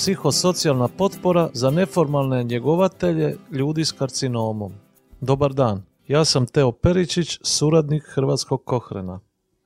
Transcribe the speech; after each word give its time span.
psihosocijalna 0.00 0.88
potpora 0.88 1.50
za 1.52 1.70
neformalne 1.70 2.44
njegovatelje 2.44 3.36
ljudi 3.50 3.84
s 3.84 3.92
karcinomom. 3.92 4.72
Dobar 5.20 5.54
dan, 5.54 5.82
ja 6.08 6.24
sam 6.24 6.46
Teo 6.46 6.72
Peričić, 6.72 7.38
suradnik 7.42 8.02
Hrvatskog 8.14 8.64
Kohrena. 8.64 9.20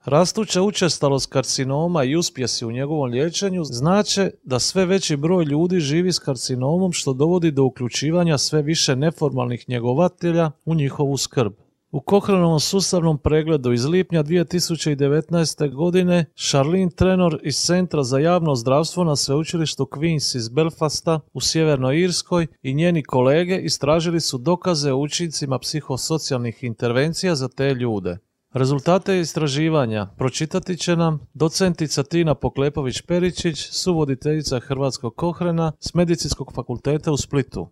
Rastuća 0.05 0.61
učestalost 0.61 1.31
karcinoma 1.31 2.03
i 2.03 2.15
uspjesi 2.15 2.65
u 2.65 2.71
njegovom 2.71 3.11
liječenju 3.11 3.63
znače 3.63 4.31
da 4.43 4.59
sve 4.59 4.85
veći 4.85 5.17
broj 5.17 5.45
ljudi 5.45 5.79
živi 5.79 6.13
s 6.13 6.19
karcinomom 6.19 6.93
što 6.93 7.13
dovodi 7.13 7.51
do 7.51 7.63
uključivanja 7.63 8.37
sve 8.37 8.61
više 8.61 8.95
neformalnih 8.95 9.69
njegovatelja 9.69 10.51
u 10.65 10.75
njihovu 10.75 11.17
skrb. 11.17 11.53
U 11.95 12.01
Kohrenovom 12.01 12.59
sustavnom 12.59 13.17
pregledu 13.17 13.73
iz 13.73 13.85
lipnja 13.85 14.23
2019. 14.23 15.73
godine 15.73 16.25
Charlene 16.35 16.91
Trenor 16.91 17.39
iz 17.43 17.57
Centra 17.57 18.03
za 18.03 18.19
javno 18.19 18.55
zdravstvo 18.55 19.03
na 19.03 19.15
sveučilištu 19.15 19.85
Queen's 19.85 20.37
iz 20.37 20.49
Belfasta 20.49 21.19
u 21.33 21.41
Sjevernoj 21.41 22.01
Irskoj 22.01 22.47
i 22.61 22.73
njeni 22.73 23.03
kolege 23.03 23.57
istražili 23.57 24.21
su 24.21 24.37
dokaze 24.37 24.91
o 24.91 24.97
učincima 24.97 25.59
psihosocijalnih 25.59 26.63
intervencija 26.63 27.35
za 27.35 27.47
te 27.47 27.73
ljude. 27.73 28.17
Rezultate 28.53 29.19
istraživanja 29.19 30.07
pročitati 30.17 30.77
će 30.77 30.95
nam 30.95 31.19
docentica 31.33 32.03
Tina 32.03 32.35
Poklepović-Peričić, 32.35 33.69
suvoditeljica 33.71 34.59
Hrvatskog 34.59 35.15
Kohrena 35.15 35.71
s 35.79 35.93
Medicinskog 35.93 36.53
fakulteta 36.53 37.11
u 37.11 37.17
Splitu. 37.17 37.67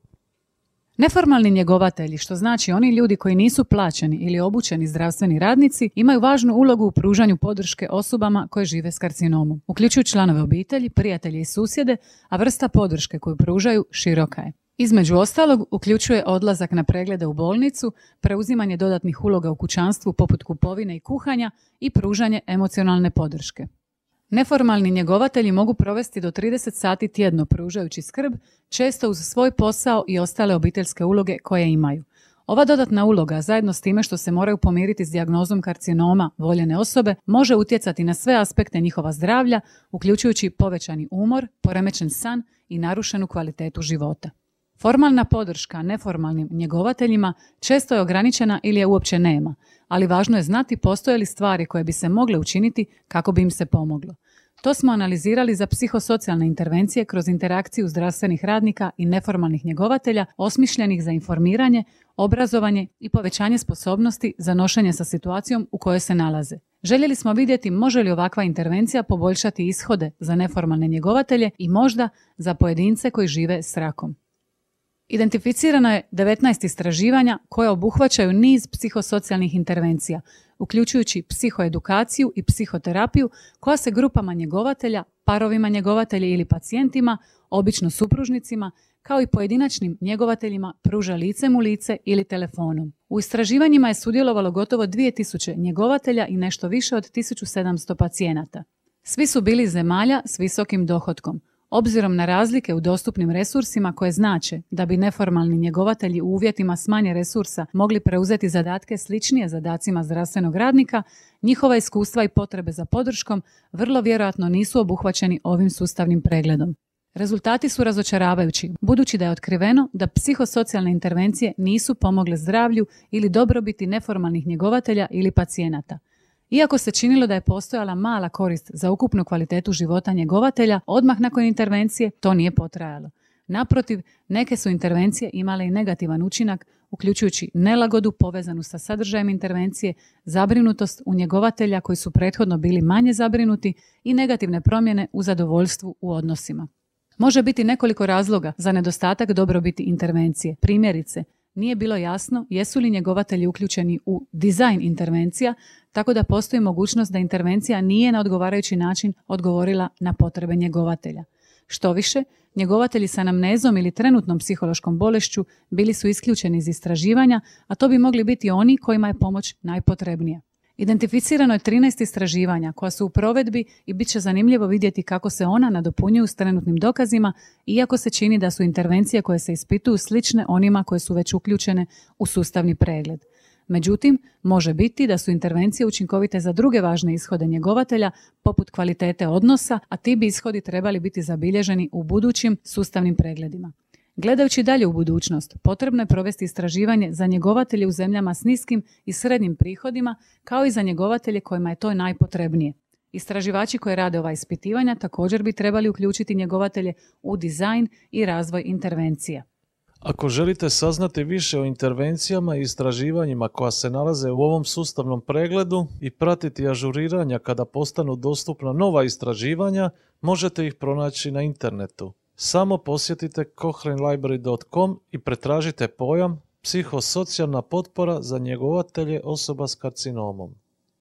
Neformalni 0.98 1.52
njegovatelji, 1.52 2.18
što 2.18 2.36
znači 2.36 2.72
oni 2.72 2.96
ljudi 2.96 3.16
koji 3.16 3.36
nisu 3.36 3.66
plaćeni 3.66 4.18
ili 4.18 4.40
obučeni 4.40 4.88
zdravstveni 4.88 5.40
radnici, 5.40 5.90
imaju 5.96 6.20
važnu 6.20 6.54
ulogu 6.54 6.86
u 6.86 6.92
pružanju 6.92 7.38
podrške 7.38 7.88
osobama 7.90 8.48
koje 8.52 8.66
žive 8.66 8.92
s 8.92 9.00
karcinomom, 9.00 9.62
uključuju 9.68 10.04
članove 10.04 10.42
obitelji, 10.42 10.90
prijatelje 10.90 11.42
i 11.42 11.46
susjede, 11.46 11.98
a 12.30 12.38
vrsta 12.38 12.68
podrške 12.68 13.20
koju 13.20 13.38
pružaju 13.38 13.86
široka 13.92 14.42
je. 14.42 14.52
Između 14.78 15.16
ostalog, 15.16 15.68
uključuje 15.72 16.24
odlazak 16.26 16.72
na 16.72 16.84
preglede 16.84 17.26
u 17.26 17.34
bolnicu, 17.34 17.94
preuzimanje 18.22 18.78
dodatnih 18.78 19.24
uloga 19.24 19.52
u 19.52 19.56
kućanstvu 19.56 20.14
poput 20.14 20.44
kupovine 20.44 20.96
i 20.96 21.00
kuhanja 21.00 21.52
i 21.80 21.90
pružanje 21.90 22.40
emocionalne 22.48 23.12
podrške. 23.12 23.68
Neformalni 24.36 24.92
njegovatelji 24.92 25.52
mogu 25.52 25.74
provesti 25.74 26.22
do 26.22 26.32
30 26.32 26.74
sati 26.74 27.08
tjedno 27.08 27.46
pružajući 27.46 28.02
skrb, 28.02 28.34
često 28.70 29.10
uz 29.10 29.18
svoj 29.18 29.52
posao 29.52 30.06
i 30.08 30.20
ostale 30.20 30.56
obiteljske 30.56 31.06
uloge 31.06 31.38
koje 31.44 31.72
imaju. 31.72 32.04
Ova 32.48 32.66
dodatna 32.66 33.06
uloga, 33.06 33.42
zajedno 33.42 33.74
s 33.74 33.82
time 33.82 34.04
što 34.04 34.18
se 34.18 34.32
moraju 34.32 34.58
pomiriti 34.58 35.06
s 35.06 35.12
dijagnozom 35.12 35.62
karcinoma 35.62 36.30
voljene 36.38 36.78
osobe, 36.78 37.16
može 37.26 37.56
utjecati 37.56 38.04
na 38.04 38.14
sve 38.14 38.36
aspekte 38.36 38.80
njihova 38.80 39.12
zdravlja, 39.12 39.62
uključujući 39.92 40.50
povećani 40.50 41.08
umor, 41.12 41.48
poremećen 41.62 42.10
san 42.10 42.44
i 42.70 42.80
narušenu 42.80 43.28
kvalitetu 43.28 43.82
života. 43.82 44.30
Formalna 44.78 45.26
podrška 45.26 45.82
neformalnim 45.82 46.48
njegovateljima 46.52 47.34
često 47.60 47.96
je 47.96 48.02
ograničena 48.02 48.60
ili 48.64 48.80
je 48.80 48.86
uopće 48.86 49.20
nema, 49.20 49.56
ali 49.88 50.08
važno 50.08 50.38
je 50.38 50.44
znati 50.44 50.78
postoje 50.78 51.18
li 51.18 51.26
stvari 51.26 51.66
koje 51.66 51.84
bi 51.84 51.92
se 51.92 52.10
mogle 52.10 52.38
učiniti 52.38 52.86
kako 53.08 53.32
bi 53.32 53.42
im 53.42 53.52
se 53.52 53.66
pomoglo. 53.66 54.16
To 54.64 54.74
smo 54.74 54.92
analizirali 54.92 55.56
za 55.56 55.68
psihosocijalne 55.68 56.48
intervencije 56.48 57.06
kroz 57.06 57.28
interakciju 57.28 57.88
zdravstvenih 57.88 58.46
radnika 58.46 58.90
i 58.98 59.06
neformalnih 59.06 59.66
njegovatelja 59.66 60.26
osmišljenih 60.38 61.04
za 61.04 61.12
informiranje, 61.12 61.84
obrazovanje 62.18 62.88
i 63.00 63.10
povećanje 63.10 63.58
sposobnosti 63.58 64.34
za 64.38 64.54
nošenje 64.54 64.94
sa 64.94 65.06
situacijom 65.06 65.68
u 65.72 65.78
kojoj 65.78 66.00
se 66.00 66.16
nalaze. 66.16 66.56
Željeli 66.84 67.16
smo 67.16 67.34
vidjeti 67.34 67.72
može 67.72 68.04
li 68.04 68.12
ovakva 68.12 68.44
intervencija 68.44 69.04
poboljšati 69.04 69.68
ishode 69.68 70.12
za 70.20 70.36
neformalne 70.36 70.88
njegovatelje 70.88 71.50
i 71.58 71.70
možda 71.70 72.10
za 72.38 72.54
pojedince 72.54 73.12
koji 73.12 73.28
žive 73.28 73.64
s 73.64 73.78
rakom. 73.78 74.16
Identificirano 75.08 75.94
je 75.94 76.02
19 76.12 76.66
istraživanja 76.66 77.40
koje 77.50 77.70
obuhvaćaju 77.70 78.34
niz 78.34 78.68
psihosocijalnih 78.68 79.56
intervencija, 79.56 80.22
uključujući 80.60 81.22
psihoedukaciju 81.22 82.32
i 82.36 82.44
psihoterapiju 82.44 83.30
koja 83.60 83.78
se 83.78 83.92
grupama 83.92 84.34
njegovatelja, 84.34 85.04
parovima 85.24 85.70
njegovatelja 85.70 86.28
ili 86.28 86.46
pacijentima, 86.46 87.18
obično 87.50 87.90
supružnicima, 87.90 88.72
kao 89.02 89.22
i 89.22 89.28
pojedinačnim 89.28 89.98
njegovateljima 90.02 90.74
pruža 90.82 91.16
licem 91.16 91.56
u 91.56 91.60
lice 91.60 91.98
ili 92.06 92.24
telefonom. 92.24 92.94
U 93.10 93.20
istraživanjima 93.20 93.88
je 93.88 93.94
sudjelovalo 93.94 94.52
gotovo 94.52 94.84
2000 94.84 95.58
njegovatelja 95.58 96.28
i 96.28 96.38
nešto 96.38 96.68
više 96.68 96.96
od 96.96 97.12
1700 97.12 97.96
pacijenata. 97.96 98.64
Svi 99.04 99.28
su 99.28 99.42
bili 99.42 99.68
zemalja 99.68 100.22
s 100.26 100.40
visokim 100.40 100.86
dohodkom– 100.86 101.42
Obzirom 101.76 102.16
na 102.16 102.26
razlike 102.26 102.74
u 102.74 102.80
dostupnim 102.80 103.32
resursima 103.32 103.94
koje 103.94 104.12
znače 104.12 104.62
da 104.72 104.86
bi 104.86 104.98
neformalni 104.98 105.58
njegovatelji 105.58 106.22
u 106.22 106.26
uvjetima 106.26 106.76
s 106.78 106.88
manje 106.88 107.14
resursa 107.14 107.66
mogli 107.74 108.00
preuzeti 108.00 108.50
zadatke 108.50 108.98
sličnije 108.98 109.50
zadacima 109.50 110.04
zdravstvenog 110.04 110.56
radnika, 110.56 111.04
njihova 111.42 111.78
iskustva 111.78 112.24
i 112.24 112.28
potrebe 112.28 112.72
za 112.72 112.86
podrškom 112.86 113.42
vrlo 113.72 114.02
vjerojatno 114.02 114.50
nisu 114.50 114.80
obuhvaćeni 114.80 115.40
ovim 115.44 115.70
sustavnim 115.70 116.22
pregledom. 116.22 116.76
Rezultati 117.14 117.70
su 117.70 117.84
razočaravajući, 117.84 118.72
budući 118.82 119.18
da 119.18 119.26
je 119.26 119.32
otkriveno 119.32 119.90
da 119.94 120.08
psihosocijalne 120.08 120.92
intervencije 120.92 121.54
nisu 121.58 121.96
pomogle 121.96 122.38
zdravlju 122.38 122.86
ili 123.12 123.30
dobrobiti 123.30 123.88
neformalnih 123.88 124.48
njegovatelja 124.48 125.08
ili 125.12 125.32
pacijenata. 125.32 126.00
Iako 126.54 126.78
se 126.78 126.92
činilo 126.92 127.28
da 127.28 127.34
je 127.34 127.42
postojala 127.42 127.96
mala 127.96 128.30
korist 128.30 128.72
za 128.74 128.92
ukupnu 128.92 129.26
kvalitetu 129.26 129.72
života 129.72 130.14
njegovatelja, 130.14 130.80
odmah 130.86 131.20
nakon 131.20 131.44
intervencije 131.44 132.12
to 132.12 132.34
nije 132.34 132.52
potrajalo. 132.52 133.10
Naprotiv, 133.48 134.02
neke 134.28 134.58
su 134.58 134.70
intervencije 134.70 135.30
imale 135.34 135.66
i 135.66 135.72
negativan 135.72 136.24
učinak, 136.24 136.66
uključujući 136.92 137.50
nelagodu 137.54 138.12
povezanu 138.12 138.64
sa 138.64 138.80
sadržajem 138.80 139.30
intervencije, 139.30 139.94
zabrinutost 140.26 141.02
u 141.06 141.14
njegovatelja 141.14 141.82
koji 141.82 141.96
su 141.96 142.12
prethodno 142.12 142.58
bili 142.58 142.82
manje 142.82 143.14
zabrinuti 143.14 143.74
i 144.04 144.14
negativne 144.14 144.62
promjene 144.62 145.08
u 145.14 145.24
zadovoljstvu 145.24 145.96
u 146.02 146.12
odnosima. 146.12 146.68
Može 147.18 147.44
biti 147.44 147.64
nekoliko 147.64 148.06
razloga 148.06 148.54
za 148.58 148.72
nedostatak 148.72 149.32
dobrobiti 149.32 149.84
intervencije. 149.84 150.56
Primjerice, 150.62 151.24
nije 151.56 151.76
bilo 151.76 151.96
jasno 151.96 152.46
jesu 152.50 152.80
li 152.80 152.90
njegovatelji 152.90 153.48
uključeni 153.48 154.00
u 154.06 154.26
dizajn 154.32 154.82
intervencija, 154.82 155.54
tako 155.94 156.14
da 156.14 156.24
postoji 156.24 156.60
mogućnost 156.60 157.12
da 157.12 157.20
intervencija 157.20 157.82
nije 157.82 158.12
na 158.12 158.20
odgovarajući 158.20 158.76
način 158.76 159.14
odgovorila 159.28 159.90
na 160.00 160.14
potrebe 160.14 160.56
njegovatelja. 160.56 161.24
Što 161.68 161.94
više, 161.94 162.24
njegovatelji 162.56 163.08
sa 163.08 163.22
anamnezom 163.22 163.78
ili 163.78 163.92
trenutnom 163.92 164.40
psihološkom 164.40 164.98
bolešću 164.98 165.46
bili 165.70 165.94
su 165.94 166.08
isključeni 166.08 166.58
iz 166.58 166.68
istraživanja, 166.68 167.42
a 167.68 167.76
to 167.76 167.88
bi 167.88 167.98
mogli 167.98 168.24
biti 168.24 168.50
oni 168.50 168.78
kojima 168.78 169.08
je 169.08 169.20
pomoć 169.20 169.56
najpotrebnija. 169.62 170.42
Identificirano 170.78 171.54
je 171.54 171.60
13 171.60 172.02
istraživanja 172.02 172.74
koja 172.74 172.92
su 172.92 173.06
u 173.06 173.10
provedbi 173.10 173.66
i 173.86 173.94
bit 173.94 174.08
će 174.08 174.20
zanimljivo 174.20 174.68
vidjeti 174.68 175.04
kako 175.04 175.30
se 175.30 175.46
ona 175.46 175.70
nadopunjuju 175.70 176.28
s 176.28 176.36
trenutnim 176.36 176.76
dokazima, 176.76 177.34
iako 177.66 177.98
se 177.98 178.10
čini 178.10 178.38
da 178.38 178.52
su 178.52 178.64
intervencije 178.64 179.22
koje 179.22 179.40
se 179.40 179.54
ispituju 179.54 179.98
slične 179.98 180.46
onima 180.48 180.84
koje 180.84 181.00
su 181.00 181.14
već 181.14 181.34
uključene 181.34 181.86
u 182.18 182.26
sustavni 182.26 182.76
pregled. 182.76 183.20
Međutim, 183.68 184.18
može 184.44 184.74
biti 184.74 185.08
da 185.08 185.18
su 185.18 185.32
intervencije 185.32 185.88
učinkovite 185.88 186.40
za 186.40 186.52
druge 186.52 186.82
važne 186.82 187.14
ishode 187.14 187.46
njegovatelja, 187.46 188.12
poput 188.44 188.70
kvalitete 188.70 189.28
odnosa, 189.28 189.80
a 189.90 189.98
ti 189.98 190.16
bi 190.16 190.28
ishodi 190.28 190.62
trebali 190.62 191.00
biti 191.00 191.22
zabilježeni 191.22 191.90
u 191.92 192.04
budućim 192.04 192.58
sustavnim 192.64 193.16
pregledima. 193.16 193.72
Gledajući 194.16 194.64
dalje 194.64 194.88
u 194.88 194.94
budućnost, 194.94 195.58
potrebno 195.64 196.02
je 196.02 196.08
provesti 196.08 196.46
istraživanje 196.46 197.14
za 197.14 197.28
njegovatelje 197.28 197.88
u 197.88 197.92
zemljama 197.92 198.34
s 198.34 198.44
niskim 198.44 198.84
i 199.06 199.14
srednjim 199.14 199.56
prihodima, 199.56 200.16
kao 200.44 200.66
i 200.66 200.72
za 200.72 200.82
njegovatelje 200.82 201.40
kojima 201.40 201.70
je 201.70 201.76
to 201.76 201.94
najpotrebnije. 201.94 202.74
Istraživači 203.12 203.78
koji 203.78 203.96
rade 203.96 204.20
ova 204.20 204.32
ispitivanja 204.32 204.96
također 204.96 205.44
bi 205.44 205.54
trebali 205.54 205.90
uključiti 205.90 206.36
njegovatelje 206.36 206.94
u 207.22 207.38
dizajn 207.38 207.88
i 208.12 208.26
razvoj 208.26 208.64
intervencija. 208.66 209.44
Ako 210.04 210.30
želite 210.30 210.70
saznati 210.70 211.24
više 211.24 211.60
o 211.60 211.66
intervencijama 211.66 212.56
i 212.56 212.62
istraživanjima 212.62 213.48
koja 213.48 213.72
se 213.72 213.90
nalaze 213.90 214.32
u 214.32 214.42
ovom 214.42 214.66
sustavnom 214.66 215.22
pregledu 215.22 215.88
i 216.02 216.12
pratiti 216.12 216.68
ažuriranja 216.68 217.40
kada 217.40 217.66
postanu 217.66 218.16
dostupna 218.16 218.74
nova 218.74 219.04
istraživanja, 219.04 219.90
možete 220.22 220.68
ih 220.68 220.74
pronaći 220.74 221.32
na 221.32 221.42
internetu. 221.42 222.14
Samo 222.36 222.78
posjetite 222.78 223.44
cochranelibrary.com 223.62 225.00
i 225.12 225.18
pretražite 225.18 225.88
pojam 225.88 226.42
psihosocijalna 226.62 227.62
potpora 227.62 228.22
za 228.22 228.38
njegovatelje 228.38 229.22
osoba 229.24 229.68
s 229.68 229.76
karcinomom. 229.76 230.56